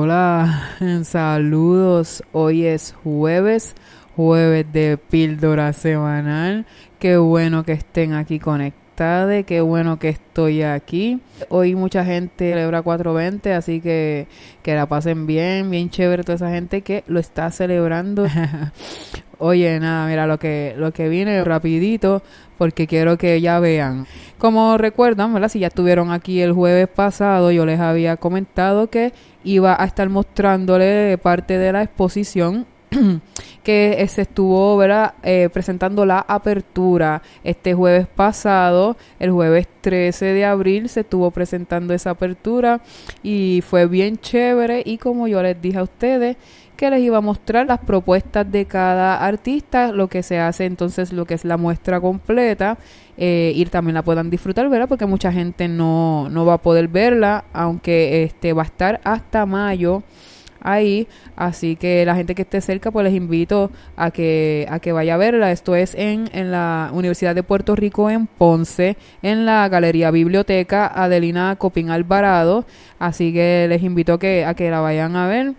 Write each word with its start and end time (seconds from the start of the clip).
Hola, 0.00 0.76
saludos. 1.02 2.22
Hoy 2.30 2.66
es 2.66 2.94
jueves, 3.02 3.74
jueves 4.14 4.64
de 4.72 4.96
píldora 4.96 5.72
semanal. 5.72 6.66
Qué 7.00 7.16
bueno 7.16 7.64
que 7.64 7.72
estén 7.72 8.12
aquí 8.12 8.38
conectados, 8.38 8.87
qué 9.46 9.60
bueno 9.60 10.00
que 10.00 10.08
estoy 10.08 10.62
aquí. 10.62 11.20
Hoy 11.50 11.76
mucha 11.76 12.04
gente 12.04 12.50
celebra 12.50 12.82
420, 12.82 13.54
así 13.54 13.80
que 13.80 14.26
que 14.64 14.74
la 14.74 14.86
pasen 14.86 15.24
bien, 15.24 15.70
bien 15.70 15.88
chévere 15.88 16.24
toda 16.24 16.34
esa 16.34 16.50
gente 16.50 16.82
que 16.82 17.04
lo 17.06 17.20
está 17.20 17.48
celebrando. 17.52 18.26
Oye, 19.38 19.78
nada, 19.78 20.08
mira 20.08 20.26
lo 20.26 20.40
que 20.40 20.74
lo 20.76 20.92
que 20.92 21.08
viene 21.08 21.44
rapidito 21.44 22.24
porque 22.58 22.88
quiero 22.88 23.16
que 23.16 23.40
ya 23.40 23.60
vean. 23.60 24.06
Como 24.36 24.76
recuerdan, 24.78 25.32
¿verdad? 25.32 25.48
Si 25.48 25.60
ya 25.60 25.68
estuvieron 25.68 26.10
aquí 26.10 26.40
el 26.40 26.52
jueves 26.52 26.88
pasado, 26.88 27.52
yo 27.52 27.64
les 27.64 27.78
había 27.78 28.16
comentado 28.16 28.90
que 28.90 29.12
iba 29.44 29.80
a 29.80 29.84
estar 29.84 30.08
mostrándole 30.08 31.16
parte 31.18 31.56
de 31.56 31.70
la 31.70 31.82
exposición 31.84 32.66
que 33.62 34.06
se 34.08 34.22
estuvo 34.22 34.76
¿verdad? 34.76 35.14
Eh, 35.22 35.48
presentando 35.52 36.06
la 36.06 36.24
apertura 36.26 37.22
este 37.44 37.74
jueves 37.74 38.06
pasado, 38.06 38.96
el 39.18 39.30
jueves 39.30 39.68
13 39.80 40.26
de 40.26 40.44
abril 40.44 40.88
se 40.88 41.00
estuvo 41.00 41.30
presentando 41.30 41.94
esa 41.94 42.10
apertura 42.10 42.80
y 43.22 43.62
fue 43.66 43.86
bien 43.86 44.16
chévere 44.16 44.82
y 44.84 44.98
como 44.98 45.28
yo 45.28 45.42
les 45.42 45.60
dije 45.60 45.78
a 45.78 45.82
ustedes 45.82 46.36
que 46.78 46.90
les 46.90 47.00
iba 47.00 47.18
a 47.18 47.20
mostrar 47.20 47.66
las 47.66 47.80
propuestas 47.80 48.50
de 48.50 48.64
cada 48.64 49.26
artista, 49.26 49.90
lo 49.90 50.06
que 50.06 50.22
se 50.22 50.38
hace 50.38 50.64
entonces, 50.64 51.12
lo 51.12 51.26
que 51.26 51.34
es 51.34 51.44
la 51.44 51.56
muestra 51.56 52.00
completa, 52.00 52.78
eh, 53.16 53.52
y 53.52 53.66
también 53.66 53.94
la 53.94 54.04
puedan 54.04 54.30
disfrutar, 54.30 54.68
¿verdad? 54.68 54.88
Porque 54.88 55.04
mucha 55.04 55.32
gente 55.32 55.66
no, 55.66 56.28
no 56.30 56.46
va 56.46 56.54
a 56.54 56.58
poder 56.58 56.86
verla, 56.86 57.44
aunque 57.52 58.22
este 58.22 58.52
va 58.52 58.62
a 58.62 58.66
estar 58.66 59.00
hasta 59.02 59.44
mayo 59.44 60.04
ahí, 60.60 61.08
así 61.36 61.76
que 61.76 62.04
la 62.04 62.14
gente 62.14 62.34
que 62.34 62.42
esté 62.42 62.60
cerca 62.60 62.90
pues 62.90 63.04
les 63.04 63.14
invito 63.14 63.70
a 63.96 64.10
que 64.10 64.66
a 64.70 64.78
que 64.78 64.92
vaya 64.92 65.14
a 65.14 65.16
verla. 65.18 65.52
Esto 65.52 65.74
es 65.74 65.94
en, 65.94 66.30
en 66.32 66.50
la 66.50 66.90
Universidad 66.92 67.34
de 67.34 67.42
Puerto 67.42 67.76
Rico 67.76 68.10
en 68.10 68.26
Ponce, 68.26 68.96
en 69.22 69.46
la 69.46 69.68
Galería 69.68 70.10
Biblioteca 70.10 70.86
Adelina 70.86 71.56
Copín 71.56 71.90
Alvarado, 71.90 72.64
así 72.98 73.32
que 73.32 73.66
les 73.68 73.82
invito 73.82 74.14
a 74.14 74.18
que 74.18 74.44
a 74.44 74.54
que 74.54 74.70
la 74.70 74.80
vayan 74.80 75.16
a 75.16 75.28
ver 75.28 75.54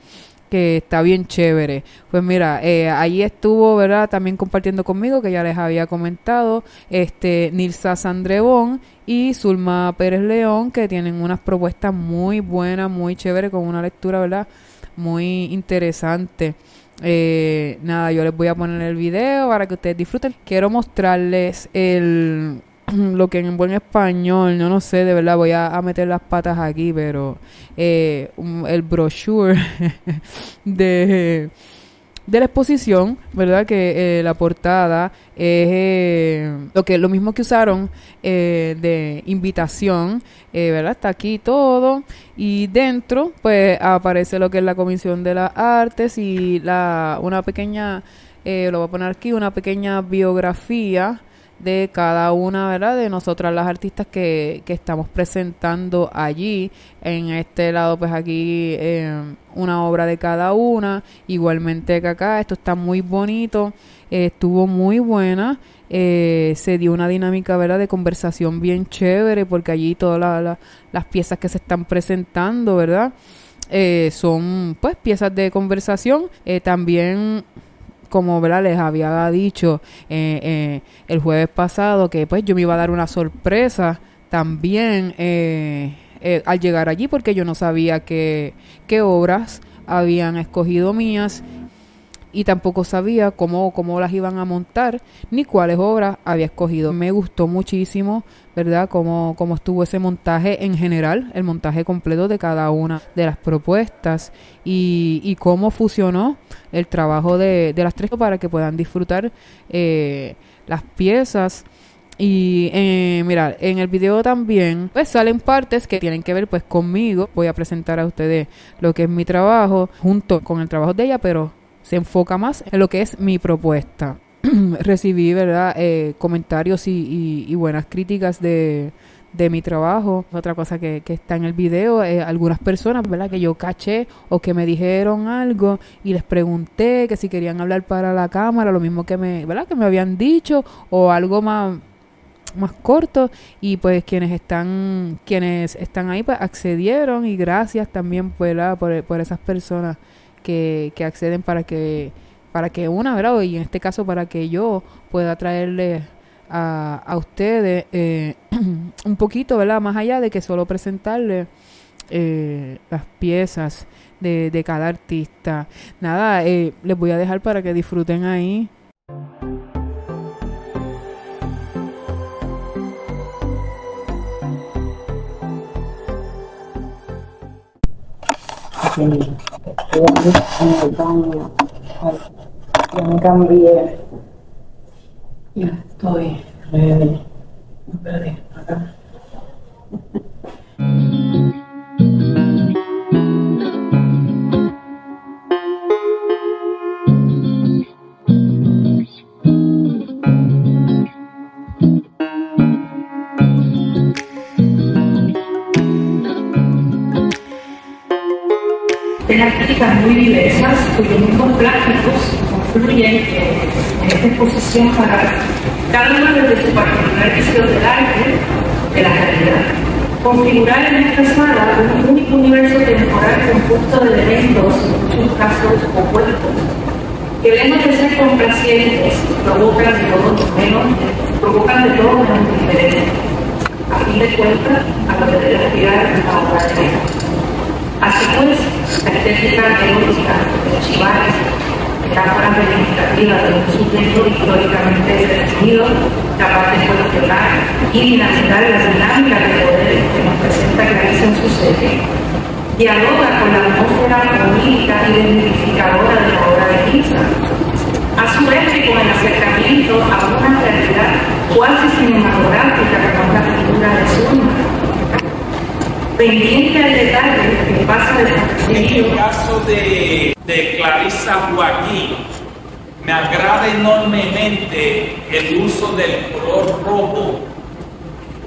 que 0.49 0.77
está 0.77 1.02
bien 1.02 1.25
chévere. 1.27 1.83
Pues 2.11 2.23
mira, 2.23 2.59
eh, 2.63 2.89
ahí 2.89 3.21
estuvo, 3.21 3.75
¿verdad? 3.75 4.09
También 4.09 4.35
compartiendo 4.35 4.83
conmigo, 4.83 5.21
que 5.21 5.31
ya 5.31 5.43
les 5.43 5.57
había 5.57 5.87
comentado, 5.87 6.63
este 6.89 7.52
Nilsa 7.53 7.95
Sandrebón 7.95 8.81
y 9.05 9.33
Zulma 9.33 9.93
Pérez 9.97 10.21
León, 10.21 10.71
que 10.71 10.87
tienen 10.87 11.21
unas 11.21 11.39
propuestas 11.39 11.93
muy 11.93 12.39
buenas, 12.39 12.89
muy 12.89 13.15
chéveres, 13.15 13.52
con 13.52 13.67
una 13.67 13.81
lectura, 13.81 14.19
¿verdad? 14.19 14.47
Muy 15.00 15.45
interesante. 15.45 16.55
Eh, 17.02 17.80
nada, 17.83 18.11
yo 18.11 18.22
les 18.25 18.36
voy 18.36 18.47
a 18.47 18.55
poner 18.55 18.81
el 18.81 18.97
video 18.97 19.47
para 19.47 19.66
que 19.66 19.75
ustedes 19.75 19.95
disfruten. 19.95 20.36
Quiero 20.44 20.69
mostrarles 20.69 21.69
el 21.72 22.61
lo 22.94 23.30
que 23.30 23.39
en 23.39 23.55
buen 23.55 23.72
español, 23.72 24.58
no 24.58 24.67
no 24.67 24.81
sé, 24.81 25.05
de 25.05 25.14
verdad 25.14 25.38
voy 25.38 25.52
a, 25.52 25.81
meter 25.81 26.09
las 26.09 26.20
patas 26.20 26.59
aquí, 26.59 26.92
pero 26.92 27.38
eh, 27.77 28.31
el 28.67 28.81
brochure 28.81 29.58
de, 30.66 31.50
de 32.30 32.39
la 32.39 32.45
exposición, 32.45 33.17
¿verdad? 33.33 33.66
Que 33.66 34.19
eh, 34.19 34.23
la 34.23 34.33
portada 34.33 35.11
es 35.35 35.67
eh, 35.72 36.58
lo 36.73 36.83
que 36.83 36.97
lo 36.97 37.09
mismo 37.09 37.33
que 37.33 37.41
usaron 37.41 37.89
de 38.21 39.23
invitación, 39.25 40.21
¿verdad? 40.52 40.91
Está 40.91 41.09
aquí 41.09 41.39
todo 41.39 42.03
y 42.36 42.67
dentro 42.67 43.31
pues 43.41 43.80
aparece 43.81 44.39
lo 44.39 44.49
que 44.49 44.58
es 44.58 44.63
la 44.63 44.75
Comisión 44.75 45.23
de 45.23 45.33
las 45.33 45.52
Artes 45.55 46.17
y 46.17 46.59
la 46.59 47.19
una 47.21 47.41
pequeña 47.41 48.03
lo 48.45 48.80
voy 48.80 48.88
a 48.88 48.91
poner 48.91 49.11
aquí, 49.11 49.32
una 49.32 49.52
pequeña 49.52 50.02
biografía 50.02 51.21
de 51.59 51.89
cada 51.92 52.31
una, 52.31 52.70
¿verdad? 52.70 52.95
De 52.97 53.09
nosotras 53.09 53.53
las 53.53 53.67
artistas 53.67 54.08
que, 54.08 54.61
que 54.65 54.73
estamos 54.73 55.08
presentando 55.09 56.09
allí. 56.14 56.71
En 57.02 57.30
este 57.30 57.71
lado, 57.71 57.97
pues 57.97 58.11
aquí 58.11 58.75
eh, 58.80 59.21
una 59.55 59.83
obra 59.86 60.05
de 60.05 60.17
cada 60.17 60.53
una. 60.53 61.03
Igualmente 61.27 62.02
que 62.02 62.08
acá, 62.08 62.39
esto 62.39 62.53
está 62.53 62.75
muy 62.75 63.02
bonito. 63.02 63.73
estuvo 64.09 64.67
muy 64.67 64.99
buena. 64.99 65.59
Eh, 65.89 66.53
se 66.55 66.77
dio 66.77 66.93
una 66.93 67.08
dinámica, 67.08 67.58
¿verdad? 67.58 67.80
De 67.80 67.87
conversación 67.87 68.61
bien 68.61 68.86
chévere 68.86 69.45
porque 69.45 69.71
allí 69.71 69.95
todas 69.95 70.58
las 70.91 71.05
piezas 71.05 71.39
que 71.39 71.49
se 71.49 71.58
están 71.58 71.86
presentando, 71.86 72.76
¿verdad? 72.76 73.14
Eh, 73.71 74.09
son 74.11 74.77
pues 74.80 74.95
piezas 74.95 75.33
de 75.36 75.52
conversación. 75.52 76.30
también 76.64 77.43
como 78.09 78.45
les 78.45 78.77
había 78.77 79.30
dicho 79.31 79.81
eh, 80.09 80.39
eh, 80.43 80.81
el 81.08 81.20
jueves 81.20 81.47
pasado, 81.49 82.09
que 82.09 82.27
pues 82.27 82.43
yo 82.43 82.55
me 82.55 82.61
iba 82.61 82.73
a 82.73 82.77
dar 82.77 82.92
una 82.92 83.08
sorpresa 83.08 83.99
también 84.30 85.15
eh, 85.17 85.95
al 86.45 86.59
llegar 86.59 86.89
allí, 86.89 87.08
porque 87.08 87.33
yo 87.33 87.45
no 87.45 87.55
sabía 87.55 88.02
qué 88.02 88.53
obras 89.02 89.61
habían 89.87 90.37
escogido 90.37 90.93
mías 90.93 91.43
y 92.31 92.43
tampoco 92.43 92.83
sabía 92.83 93.31
cómo, 93.31 93.71
cómo 93.71 93.99
las 93.99 94.13
iban 94.13 94.37
a 94.37 94.45
montar 94.45 95.01
ni 95.31 95.45
cuáles 95.45 95.77
obras 95.77 96.17
había 96.25 96.45
escogido. 96.45 96.93
Me 96.93 97.11
gustó 97.11 97.47
muchísimo, 97.47 98.23
¿verdad? 98.55 98.89
Cómo, 98.89 99.35
cómo 99.37 99.55
estuvo 99.55 99.83
ese 99.83 99.99
montaje 99.99 100.63
en 100.63 100.77
general, 100.77 101.31
el 101.33 101.43
montaje 101.43 101.83
completo 101.83 102.27
de 102.27 102.37
cada 102.37 102.69
una 102.71 103.01
de 103.15 103.25
las 103.25 103.37
propuestas 103.37 104.31
y, 104.63 105.21
y 105.23 105.35
cómo 105.35 105.71
fusionó 105.71 106.37
el 106.71 106.87
trabajo 106.87 107.37
de, 107.37 107.73
de 107.73 107.83
las 107.83 107.95
tres 107.95 108.11
para 108.11 108.37
que 108.37 108.49
puedan 108.49 108.77
disfrutar 108.77 109.31
eh, 109.69 110.35
las 110.67 110.83
piezas. 110.83 111.65
Y 112.21 112.69
eh, 112.73 113.23
mira, 113.25 113.55
en 113.61 113.79
el 113.79 113.87
video 113.87 114.21
también 114.21 114.89
pues 114.91 115.07
salen 115.07 115.39
partes 115.39 115.87
que 115.87 116.01
tienen 116.01 116.21
que 116.21 116.33
ver 116.33 116.47
pues 116.47 116.63
conmigo. 116.63 117.29
Voy 117.33 117.47
a 117.47 117.53
presentar 117.53 117.97
a 117.97 118.05
ustedes 118.05 118.47
lo 118.81 118.93
que 118.93 119.03
es 119.03 119.09
mi 119.09 119.23
trabajo 119.23 119.89
junto 119.99 120.41
con 120.41 120.59
el 120.59 120.67
trabajo 120.67 120.93
de 120.93 121.05
ella, 121.05 121.17
pero 121.17 121.58
se 121.81 121.95
enfoca 121.95 122.37
más 122.37 122.63
en 122.71 122.79
lo 122.79 122.87
que 122.87 123.01
es 123.01 123.19
mi 123.19 123.39
propuesta. 123.39 124.17
Recibí, 124.79 125.33
¿verdad?, 125.33 125.73
eh, 125.77 126.13
comentarios 126.17 126.87
y, 126.87 127.53
buenas 127.55 127.85
críticas 127.87 128.41
de, 128.41 128.91
de 129.33 129.50
mi 129.50 129.62
trabajo. 129.62 130.25
Otra 130.31 130.56
cosa 130.56 130.79
que, 130.79 131.01
que 131.03 131.13
está 131.13 131.35
en 131.35 131.45
el 131.45 131.53
video, 131.53 132.03
eh, 132.03 132.21
algunas 132.21 132.59
personas, 132.59 133.07
¿verdad? 133.07 133.29
Que 133.29 133.39
yo 133.39 133.56
caché 133.56 134.07
o 134.29 134.39
que 134.39 134.53
me 134.53 134.65
dijeron 134.65 135.27
algo 135.27 135.79
y 136.03 136.13
les 136.13 136.23
pregunté 136.23 137.07
que 137.07 137.17
si 137.17 137.29
querían 137.29 137.59
hablar 137.62 137.83
para 137.83 138.13
la 138.13 138.29
cámara, 138.29 138.71
lo 138.71 138.79
mismo 138.79 139.06
que 139.06 139.17
me, 139.17 139.45
¿verdad? 139.45 139.67
Que 139.67 139.75
me 139.75 139.85
habían 139.85 140.17
dicho 140.17 140.63
o 140.89 141.11
algo 141.11 141.41
más 141.41 141.77
más 142.56 142.71
corto 142.71 143.29
y 143.61 143.77
pues 143.77 144.03
quienes 144.03 144.31
están 144.31 145.19
quienes 145.23 145.75
están 145.75 146.09
ahí 146.09 146.23
pues 146.23 146.41
accedieron 146.41 147.27
y 147.27 147.38
gracias 147.38 147.88
también 147.89 148.31
pues, 148.31 148.57
por, 148.79 149.03
por 149.03 149.19
esas 149.21 149.38
personas 149.38 149.97
que, 150.39 150.94
acceden 151.06 151.42
para 151.42 151.63
que 151.63 152.12
para 152.51 152.69
que 152.69 152.89
una, 152.89 153.16
¿verdad? 153.16 153.42
Y 153.42 153.57
en 153.57 153.62
este 153.62 153.80
caso 153.80 154.06
para 154.06 154.25
que 154.25 154.50
yo 154.50 154.83
pueda 155.12 155.36
traerle 155.36 156.01
a, 156.50 157.04
a 157.06 157.18
ustedes 157.18 157.86
eh, 157.92 158.36
un 159.06 159.16
poquito, 159.18 159.57
¿verdad? 159.57 159.80
Más 159.81 159.95
allá 159.95 160.19
de 160.19 160.31
que 160.31 160.42
solo 160.42 160.66
presentarle 160.66 161.48
eh, 162.10 162.80
las 162.89 163.06
piezas 163.19 163.86
de, 164.19 164.50
de, 164.51 164.63
cada 164.63 164.88
artista. 164.88 165.68
Nada, 166.01 166.44
eh, 166.44 166.74
les 166.83 166.98
voy 166.98 167.12
a 167.12 167.18
dejar 167.18 167.42
para 167.42 167.62
que 167.62 167.74
disfruten 167.74 168.24
ahí. 168.24 168.69
En 180.05 180.73
el 180.83 180.95
baño. 180.95 181.51
me 183.07 183.19
cambié. 183.19 183.99
Ya 185.55 185.83
estoy 185.89 186.43
ready. 186.71 187.21
Espérate, 187.93 188.37
muy 210.01 210.15
diversas 210.15 210.77
cuyos 210.95 211.19
mismos 211.19 211.57
plásticos 211.57 212.13
confluyen 212.51 213.15
en 213.15 214.07
esta 214.07 214.27
exposición 214.27 214.89
para 214.95 215.33
cada 215.91 216.15
uno 216.15 216.33
desde 216.33 216.65
su 216.65 216.71
particular 216.73 217.35
visión 217.35 217.67
del 217.67 217.85
arte, 217.85 218.95
de 218.95 219.01
la 219.01 219.09
realidad. 219.09 219.61
configurar 220.23 220.93
en 220.93 221.03
esta 221.07 221.23
sala 221.35 221.79
un 222.03 222.09
único 222.09 222.35
universo 222.35 222.77
temporal 222.79 223.39
compuesto 223.51 224.05
de 224.05 224.13
elementos, 224.13 224.73
en 224.83 225.19
muchos 225.19 225.37
casos 225.37 225.73
opuestos, 225.95 226.55
que 227.41 227.51
lejos 227.51 227.85
de 227.85 227.97
ser 227.97 228.17
complacientes, 228.17 229.13
provocan 229.45 229.93
de 229.93 230.03
todo 230.11 230.35
menos, 230.57 230.85
provocan 231.39 231.83
de 231.83 231.89
todo 231.91 232.13
menos 232.13 232.39
diferencia. 232.59 233.01
A 233.91 234.05
fin 234.05 234.19
de 234.19 234.35
cuentas, 234.35 234.83
a 235.07 235.25
lo 235.25 235.31
que 235.31 235.45
debe 235.45 235.65
aspirar 235.65 236.05
a 236.29 236.39
obra 236.39 236.67
de 236.67 237.19
Así 238.01 238.25
pues, 238.39 239.03
la 239.03 239.11
estética 239.11 239.59
erótica 239.59 240.31
de 240.39 240.71
los 240.71 240.87
chivares, 240.87 241.35
metáforas 241.99 242.55
reivindicativas 242.55 243.43
de 243.43 243.49
un 243.59 243.65
sujeto 243.75 244.23
históricamente 244.23 245.11
definido, 245.27 245.83
capaz 246.39 246.71
de 246.71 246.87
cuestionar 246.87 247.59
y 247.91 247.99
dinamitar 247.99 248.63
las 248.71 248.87
dinámicas 248.87 249.39
de 249.43 249.51
poder 249.51 249.99
que 250.15 250.23
nos 250.23 250.35
presenta 250.39 250.87
Clarice 250.87 251.25
en 251.27 251.35
su 251.35 251.49
serie, 251.59 251.99
dialoga 252.77 253.27
con 253.43 253.51
la 253.51 253.67
atmósfera 253.67 254.47
política 254.47 254.95
y 255.03 255.19
identificadora 255.19 256.15
de 256.23 256.31
la 256.31 256.41
obra 256.47 256.65
de 256.71 256.79
Lisa, 256.95 257.19
a 257.19 258.23
su 258.31 258.47
vez 258.47 258.63
que 258.63 258.87
con 258.87 258.95
el 258.95 259.09
acercamiento 259.11 259.99
a 259.99 260.39
una 260.39 260.61
realidad 260.63 261.19
cuasi 261.53 261.87
cinematográfica 261.99 262.97
como 263.11 263.33
la 263.35 263.43
figura 263.43 263.89
de 263.91 264.07
Zuma, 264.07 264.69
pendiente 266.17 266.83
al 266.83 266.91
detalle 266.91 267.69
En 267.89 268.75
el 268.75 269.15
caso 269.15 269.59
de, 269.62 270.36
de 270.45 270.77
Clarisa 270.77 271.50
Joaquín, 271.56 272.18
me 273.03 273.12
agrada 273.12 273.68
enormemente 273.68 275.15
el 275.31 275.57
uso 275.57 275.94
del 275.94 276.31
color 276.31 276.83
rojo 276.86 277.39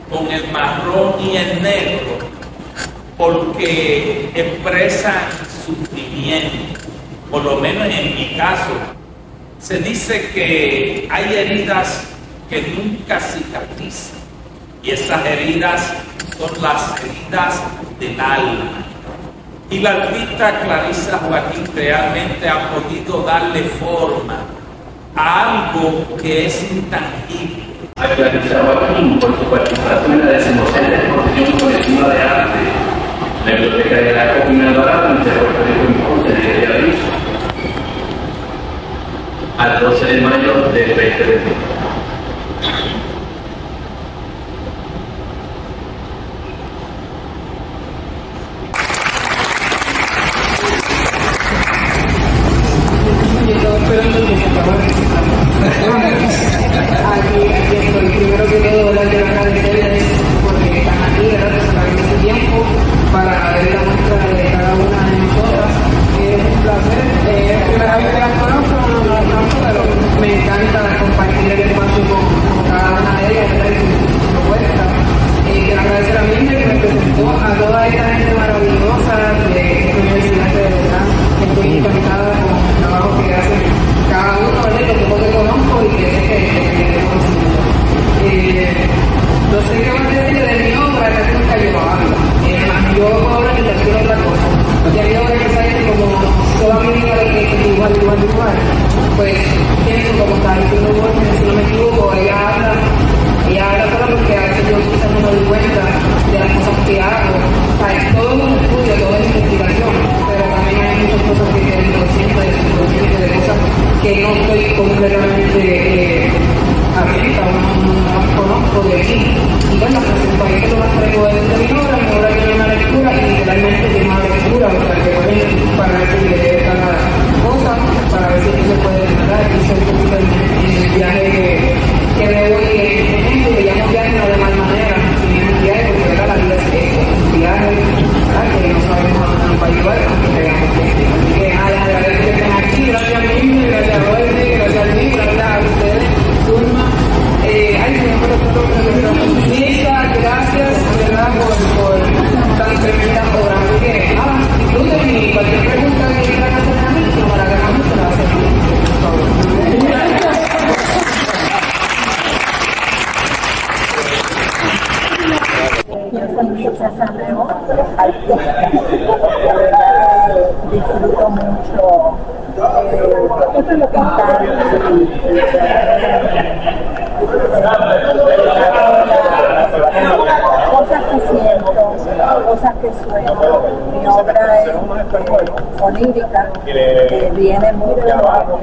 con 0.09 0.31
el 0.31 0.47
marrón 0.53 1.15
y 1.21 1.37
el 1.37 1.61
negro, 1.61 2.19
porque 3.19 4.31
expresan 4.35 5.25
sufrimiento, 5.67 6.81
por 7.29 7.43
lo 7.43 7.56
menos 7.56 7.88
en 7.88 8.15
mi 8.15 8.37
caso. 8.37 8.71
Se 9.59 9.79
dice 9.79 10.31
que 10.33 11.09
hay 11.11 11.35
heridas 11.35 12.05
que 12.49 12.62
nunca 12.62 13.19
cicatrizan 13.19 14.19
y 14.85 14.91
esas 14.91 15.27
heridas 15.27 15.95
son 16.38 16.62
las 16.62 16.95
heridas 17.00 17.61
del 17.99 18.21
alma. 18.21 18.92
Y 19.73 19.79
la 19.79 19.93
artista 19.93 20.61
Clarisa 20.61 21.17
Joaquín 21.17 21.65
realmente 21.75 22.47
ha 22.47 22.69
podido 22.69 23.23
darle 23.23 23.63
forma 23.81 24.41
a 25.17 25.71
algo 25.71 26.15
que 26.21 26.45
es 26.45 26.71
intangible. 26.71 27.65
a 27.97 28.07
Clarisa 28.09 28.61
Joaquín 28.67 29.19
por 29.19 29.31
su 29.31 29.45
participación 29.47 30.13
en 30.13 30.27
la 30.27 30.33
decimosexta 30.33 30.95
exposición 30.95 31.59
colectiva 31.59 32.09
de 32.11 32.23
arte, 32.23 32.59
la 33.47 33.53
Biblioteca 33.53 33.97
de 33.97 34.13
la 34.13 34.35
Copina 34.35 34.69
Alvarado, 34.69 35.17
en 35.17 35.25
Cerro 35.25 35.47
Rico 35.49 36.29
en 36.29 36.35
de 36.35 36.93
al 39.57 39.81
12 39.81 40.05
de 40.05 40.21
mayo 40.21 40.53
del 40.53 40.63
2020. 40.65 41.22
Yo 166.12 166.21
soy 166.35 166.47
Mirza 166.50 166.90
Sanremo, 166.99 167.49
artista. 167.97 168.37
De 168.37 169.52
verdad 169.54 170.26
que 170.26 170.76
disfruto 170.76 171.31
mucho 171.31 172.19
eh, 172.83 173.88
pintar 173.90 174.45
y 174.45 175.09
cosas 180.71 181.02
que 181.04 181.19
siento, 181.21 181.73
cosas 182.47 182.75
que 182.81 182.90
sueño. 183.04 183.33
Mi 183.92 184.07
obra 184.07 184.62
es 184.62 184.69
eh, 184.69 184.75
onírica, 185.81 186.50
que 186.64 187.33
viene 187.35 187.73
mucho, 187.73 188.07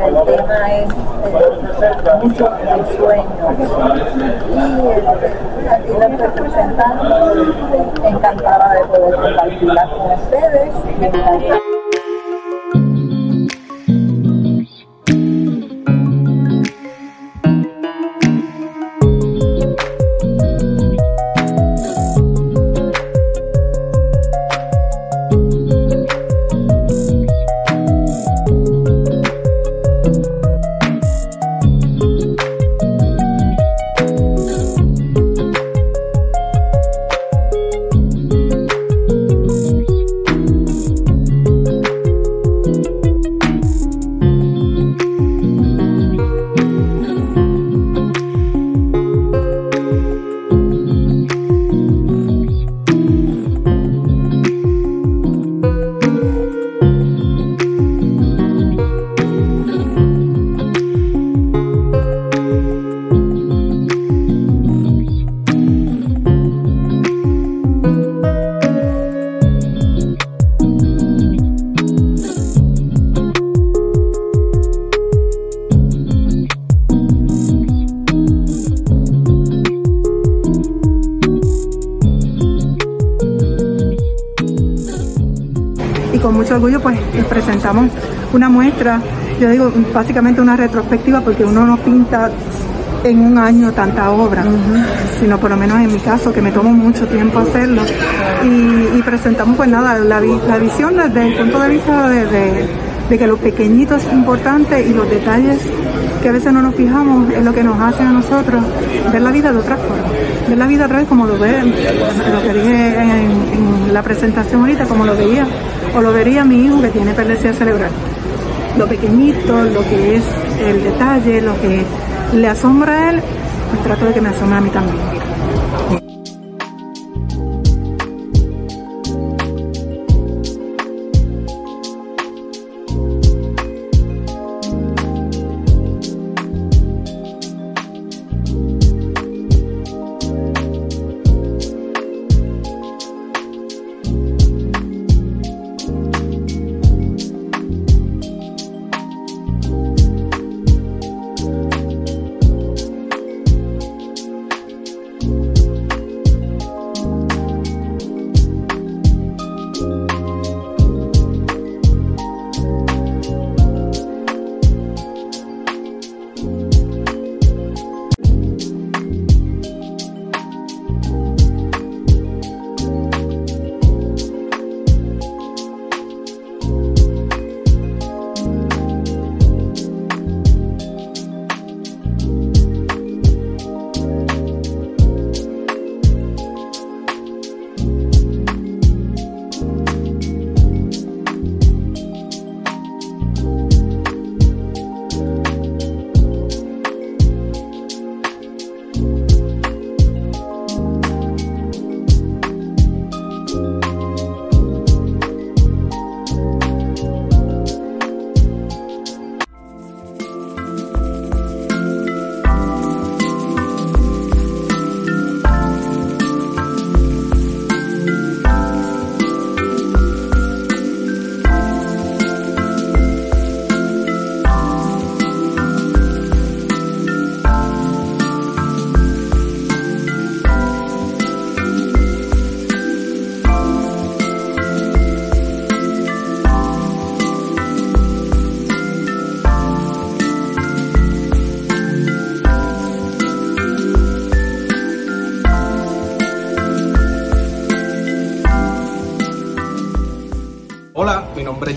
el 0.05 0.15
tema 0.23 0.73
es 0.73 0.89
eh, 0.89 1.97
mucho 2.21 2.45
el 2.61 2.85
sueño. 2.97 3.43
Y 4.49 4.87
eh, 4.87 5.31
aquí 5.69 5.89
lo 5.89 6.07
estoy 6.07 6.27
presentando, 6.29 7.33
encantada 8.03 8.73
de 8.73 8.85
poder 8.85 9.15
compartirla 9.15 9.89
con 9.89 10.11
ustedes. 10.11 11.68
Orgullo 86.59 86.81
pues 86.81 86.99
les 87.15 87.25
presentamos 87.25 87.87
una 88.33 88.49
muestra, 88.49 88.99
yo 89.39 89.49
digo 89.49 89.71
básicamente 89.93 90.41
una 90.41 90.57
retrospectiva 90.57 91.21
porque 91.21 91.45
uno 91.45 91.65
no 91.65 91.77
pinta 91.77 92.29
en 93.03 93.19
un 93.21 93.37
año 93.37 93.71
tanta 93.71 94.11
obra, 94.11 94.43
sino 95.19 95.37
por 95.37 95.51
lo 95.51 95.55
menos 95.55 95.79
en 95.79 95.93
mi 95.93 95.99
caso, 95.99 96.33
que 96.33 96.41
me 96.41 96.51
tomo 96.51 96.71
mucho 96.71 97.07
tiempo 97.07 97.39
hacerlo. 97.39 97.81
Y, 98.43 99.01
presentamos 99.01 99.55
pues 99.55 99.69
nada, 99.69 99.97
la, 99.97 100.19
la, 100.19 100.57
visión 100.57 100.95
desde 100.97 101.27
el 101.27 101.33
punto 101.35 101.59
de 101.61 101.69
vista 101.69 102.09
de, 102.09 103.17
que 103.17 103.25
lo 103.25 103.37
pequeñito 103.37 103.95
es 103.95 104.03
importante 104.11 104.85
y 104.85 104.93
los 104.93 105.09
detalles 105.09 105.59
que 106.21 106.29
a 106.29 106.31
veces 106.33 106.51
no 106.51 106.61
nos 106.61 106.75
fijamos 106.75 107.31
es 107.31 107.43
lo 107.43 107.53
que 107.53 107.63
nos 107.63 107.79
hace 107.79 108.03
a 108.03 108.11
nosotros 108.11 108.61
ver 109.11 109.21
la 109.21 109.31
vida 109.31 109.51
de 109.51 109.57
otra 109.57 109.77
forma, 109.77 110.09
ver 110.47 110.57
la 110.57 110.67
vida 110.67 110.85
otra 110.85 110.97
vez 110.99 111.07
como 111.07 111.25
lo 111.25 111.39
ve, 111.39 111.63
lo 111.63 112.41
que 112.43 112.53
dije 112.53 113.01
en, 113.01 113.93
la 113.93 114.03
presentación 114.03 114.61
ahorita, 114.61 114.85
como 114.85 115.05
lo 115.05 115.15
veía, 115.15 115.47
o 115.95 116.01
lo 116.01 116.13
vería 116.13 116.43
mi 116.43 116.65
hijo 116.65 116.81
que 116.81 116.89
tiene 116.89 117.11
epilepsia 117.11 117.53
cerebral. 117.53 117.91
Lo 118.77 118.87
pequeñito, 118.87 119.63
lo 119.63 119.81
que 119.81 120.17
es 120.17 120.23
el 120.61 120.83
detalle, 120.83 121.41
lo 121.41 121.59
que 121.59 121.83
le 122.33 122.47
asombra 122.47 122.93
a 122.93 123.09
él, 123.11 123.21
pues 123.69 123.83
trato 123.83 124.05
de 124.05 124.13
que 124.13 124.21
me 124.21 124.29
asombre 124.29 124.57
a 124.57 124.61
mí 124.61 124.69
también. 124.69 124.97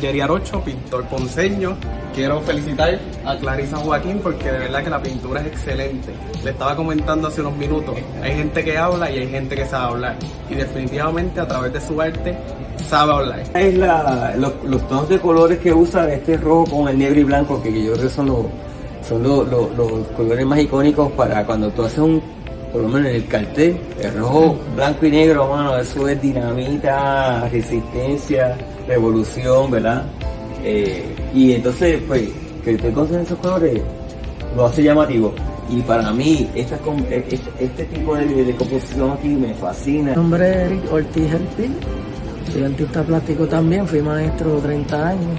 Jerry 0.00 0.21
Arocho, 0.21 0.61
pintor 0.61 1.05
ponceño. 1.05 1.76
Quiero 2.14 2.41
felicitar 2.41 2.99
a 3.25 3.37
Clarisa 3.37 3.76
Joaquín 3.79 4.21
porque 4.23 4.50
de 4.50 4.59
verdad 4.59 4.85
que 4.85 4.91
la 4.91 5.02
pintura 5.02 5.41
es 5.41 5.47
excelente. 5.47 6.12
Le 6.43 6.50
estaba 6.50 6.75
comentando 6.76 7.29
hace 7.29 7.41
unos 7.41 7.57
minutos, 7.57 7.95
hay 8.23 8.35
gente 8.35 8.64
que 8.64 8.76
habla 8.76 9.11
y 9.11 9.19
hay 9.19 9.29
gente 9.29 9.55
que 9.55 9.64
sabe 9.64 9.93
hablar. 9.93 10.17
Y 10.50 10.55
definitivamente 10.55 11.41
a 11.41 11.47
través 11.47 11.73
de 11.73 11.81
su 11.81 12.00
arte 12.00 12.37
sabe 12.88 13.12
hablar. 13.12 13.43
Es 13.55 13.79
la, 13.79 14.35
los, 14.37 14.88
tonos 14.88 15.09
de 15.09 15.19
colores 15.19 15.59
que 15.59 15.73
usa 15.73 16.12
este 16.12 16.37
rojo 16.37 16.64
con 16.79 16.88
el 16.88 16.99
negro 16.99 17.21
y 17.21 17.25
blanco, 17.25 17.62
que 17.62 17.71
yo 17.73 17.93
creo 17.93 18.05
que 18.05 18.11
son 18.11 18.26
los, 18.26 18.47
son 19.09 19.23
los, 19.23 19.49
los 19.49 20.07
colores 20.17 20.45
más 20.45 20.59
icónicos 20.59 21.12
para 21.12 21.47
cuando 21.47 21.71
tú 21.71 21.85
haces 21.85 21.99
un 21.99 22.23
por 22.73 22.81
lo 22.81 22.88
menos 22.88 23.11
en 23.11 23.17
el 23.17 23.26
cartel, 23.29 23.79
el 24.00 24.14
rojo, 24.17 24.57
blanco 24.75 25.05
y 25.05 25.11
negro, 25.11 25.47
mano, 25.47 25.76
eso 25.76 26.09
es 26.09 26.23
dinamita, 26.23 27.47
resistencia, 27.50 28.57
revolución, 28.87 29.71
¿verdad? 29.71 30.05
Eh, 30.65 31.15
y 31.35 31.53
entonces, 31.53 32.01
pues, 32.07 32.29
que 32.65 32.77
te 32.77 32.89
en 32.89 33.21
esos 33.21 33.39
colores 33.39 33.81
lo 34.57 34.67
hace 34.67 34.83
llamativo. 34.83 35.33
Y 35.69 35.81
para 35.83 36.12
mí, 36.12 36.49
esta, 36.55 36.79
e, 37.11 37.41
este, 37.59 37.85
tipo 37.85 38.15
de, 38.15 38.55
composición 38.57 39.12
aquí 39.12 39.29
me 39.29 39.55
fascina. 39.55 40.11
Mi 40.11 40.17
nombre 40.17 40.51
es 40.51 40.57
Eric 40.71 40.93
Ortiz 40.93 41.33
Herpil, 41.33 42.65
artista 42.65 43.03
plástico 43.03 43.47
también, 43.47 43.87
fui 43.87 44.03
maestro 44.03 44.59
30 44.59 45.09
años 45.09 45.39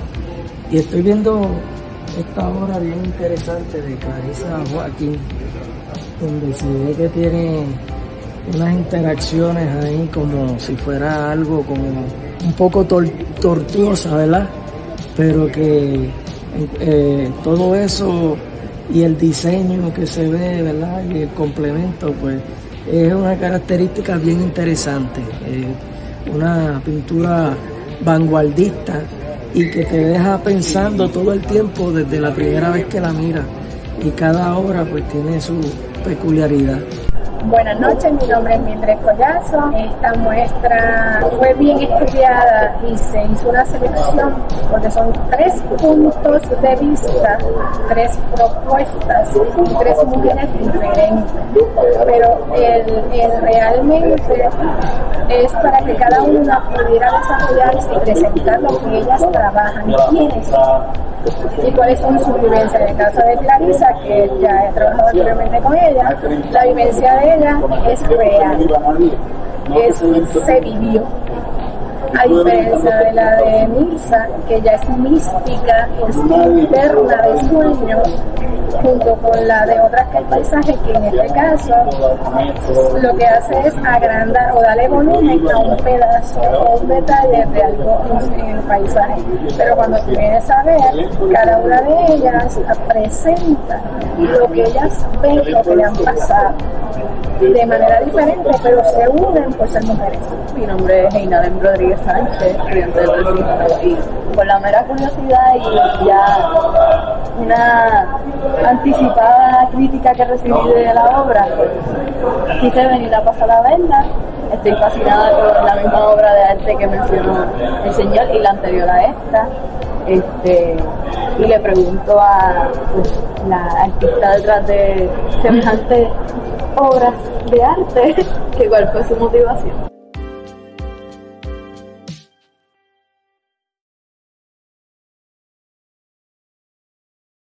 y 0.72 0.78
estoy 0.78 1.02
viendo 1.04 1.48
esta 2.18 2.48
obra 2.48 2.80
bien 2.80 3.06
interesante 3.06 3.82
de 3.82 3.96
Clarisa 3.98 4.64
Joaquín 4.72 5.18
donde 6.20 6.54
se 6.56 6.66
ve 6.66 6.94
que 6.98 7.10
tiene 7.10 7.64
unas 8.54 8.74
interacciones 8.74 9.84
ahí 9.84 10.10
como 10.14 10.60
si 10.60 10.76
fuera 10.76 11.32
algo 11.32 11.64
como 11.64 12.06
un 12.44 12.54
poco 12.54 12.86
tortuosa, 12.86 14.16
¿verdad? 14.16 14.50
Pero 15.16 15.48
que 15.48 16.10
eh, 16.80 17.32
todo 17.44 17.76
eso 17.76 18.36
y 18.94 19.02
el 19.02 19.18
diseño 19.18 19.94
que 19.94 20.06
se 20.06 20.28
ve, 20.28 20.62
¿verdad? 20.62 21.04
Y 21.10 21.24
el 21.24 21.30
complemento, 21.30 22.12
pues 22.22 22.40
es 22.92 23.14
una 23.14 23.38
característica 23.38 24.18
bien 24.18 24.42
interesante. 24.42 25.22
una 26.34 26.82
pintura 26.84 27.56
vanguardista 28.04 29.02
y 29.54 29.70
que 29.70 29.86
te 29.86 29.98
deja 29.98 30.38
pensando 30.42 31.10
todo 31.10 31.34
el 31.34 31.42
tiempo 31.42 31.92
desde 31.92 32.20
la 32.20 32.34
primera 32.34 32.72
vez 32.72 32.86
que 32.86 33.00
la 33.00 33.14
mira 33.14 33.44
y 34.04 34.10
cada 34.12 34.58
obra 34.58 34.84
pues 34.84 35.08
tiene 35.10 35.40
su 35.40 35.60
peculiaridad. 36.04 36.80
Buenas 37.46 37.78
noches, 37.78 38.12
mi 38.14 38.28
nombre 38.28 38.56
es 38.56 38.62
Mildred 38.62 38.98
Collazo. 39.00 39.72
Esta 39.76 40.14
muestra 40.16 41.26
fue 41.38 41.54
bien 41.56 41.82
estudiada 41.82 42.76
y 42.88 42.98
se 42.98 43.22
hizo 43.22 43.50
una 43.50 43.66
selección 43.66 44.34
porque 44.72 44.90
son 44.90 45.12
tres 45.30 45.62
puntos 45.78 46.42
de 46.62 46.76
vista, 46.78 47.38
tres 47.90 48.18
propuestas 48.34 49.30
tres 49.30 50.06
mujeres 50.06 50.48
diferentes. 50.58 51.34
Pero 52.06 52.56
el, 52.56 53.42
realmente 53.42 54.50
es 55.30 55.52
para 55.54 55.80
que 55.80 55.96
cada 55.96 56.24
una 56.24 56.64
pudiera 56.70 57.12
desarrollarse 57.20 57.90
y 57.94 58.00
presentar 58.00 58.62
lo 58.62 58.80
que 58.80 58.98
ellas 59.00 59.32
trabajan 59.32 59.90
y 59.90 59.96
quiénes 60.10 60.52
y 61.65 61.72
cuáles 61.72 62.00
son 62.00 62.20
sus 62.20 62.42
vivencias. 62.42 62.82
En 62.82 62.89
el 62.89 62.98
caso 62.98 63.22
de 63.22 63.38
Clarisa, 63.38 63.88
que 64.03 64.32
ya 64.42 64.65
he 64.65 64.74
trabajado 64.74 65.08
anteriormente 65.08 65.60
con 65.60 65.77
ella, 65.77 66.18
la 66.51 66.65
vivencia 66.65 67.15
de 67.15 67.36
ella 67.36 67.62
es 67.89 68.08
real, 68.08 68.68
es, 69.75 69.98
se 70.46 70.60
vivió. 70.62 71.03
A 72.15 72.27
diferencia 72.27 72.96
de 72.98 73.13
la 73.13 73.36
de 73.38 73.68
Misa, 73.68 74.27
que 74.48 74.62
ya 74.62 74.74
es 74.74 74.89
mística, 74.98 75.89
es 76.08 76.15
interna 76.15 77.22
de 77.24 77.39
sueño, 77.48 78.03
junto 78.82 79.15
con 79.15 79.48
la 79.48 79.65
de 79.65 79.80
otras 79.80 80.08
que 80.10 80.18
el 80.18 80.25
paisaje, 80.25 80.77
que 80.86 80.92
en 80.92 81.03
este 81.06 81.27
caso 81.34 81.75
lo 83.01 83.15
que 83.15 83.25
hace 83.25 83.68
es 83.68 83.75
agrandar 83.86 84.51
o 84.56 84.62
darle 84.62 84.88
volumen 84.88 85.42
a 85.51 85.58
un 85.58 85.77
pedazo 85.77 86.42
o 86.42 86.77
un 86.80 86.88
detalle 86.88 87.46
de 87.46 87.63
algo 87.63 88.01
en 88.36 88.46
el 88.46 88.60
paisaje. 88.62 89.22
Pero 89.58 89.75
cuando 89.75 89.98
tú 90.00 90.12
vienes 90.12 90.50
a 90.50 90.63
ver, 90.63 91.10
cada 91.34 91.58
una 91.60 91.82
de 91.82 92.13
ellas 92.13 92.60
presenta 92.88 93.82
lo 94.18 94.48
que 94.51 94.63
ellas 94.63 95.06
ven, 95.22 95.51
lo 95.51 95.62
que 95.62 95.75
le 95.75 95.84
han 95.84 95.96
pasado 95.96 96.53
de 97.39 97.65
manera 97.65 98.00
diferente, 98.01 98.50
pero 98.62 98.84
se 98.86 99.10
unen 99.10 99.51
por 99.53 99.68
ser 99.68 99.84
mujeres. 99.84 100.20
Mi 100.56 100.65
nombre 100.65 101.08
es 101.08 101.15
Einadem 101.15 101.60
Rodríguez 101.60 102.00
Sánchez, 102.06 102.56
estudiante 102.56 103.00
de 103.01 103.08
registro, 103.08 104.12
y 104.32 104.36
por 104.36 104.46
la 104.46 104.60
mera 104.60 104.84
curiosidad 104.86 105.56
y 105.56 106.06
ya 106.06 106.51
una 107.39 107.93
anticipada 108.74 109.70
crítica 109.72 110.13
que 110.13 110.25
recibí 110.25 110.70
de 110.74 110.94
la 110.94 111.22
obra, 111.22 111.48
quise 112.62 112.86
venir 112.86 113.13
a 113.15 113.24
pasar 113.24 113.48
la 113.48 113.62
venda. 113.62 114.06
Estoy 114.51 114.74
fascinada 114.74 115.32
con 115.32 115.65
la 115.65 115.75
misma 115.75 116.10
obra 116.10 116.34
de 116.34 116.44
arte 116.44 116.75
que 116.77 116.88
mencionó 116.88 117.46
el 117.86 117.94
señor 117.94 118.27
y 118.34 118.39
la 118.39 118.50
anterior 118.51 118.89
a 118.89 119.03
esta. 119.03 119.48
Este, 120.08 120.77
y 121.39 121.48
le 121.48 121.60
pregunto 121.60 122.20
a 122.20 122.68
pues, 122.94 123.20
la 123.48 123.65
artista 123.84 124.32
detrás 124.32 124.68
de 124.68 125.10
semejante 125.42 126.10
obras 126.75 127.13
de 127.50 127.63
arte, 127.63 128.15
que 128.58 128.68
cuál 128.68 128.89
fue 128.92 129.03
su 129.06 129.15
motivación. 129.15 129.93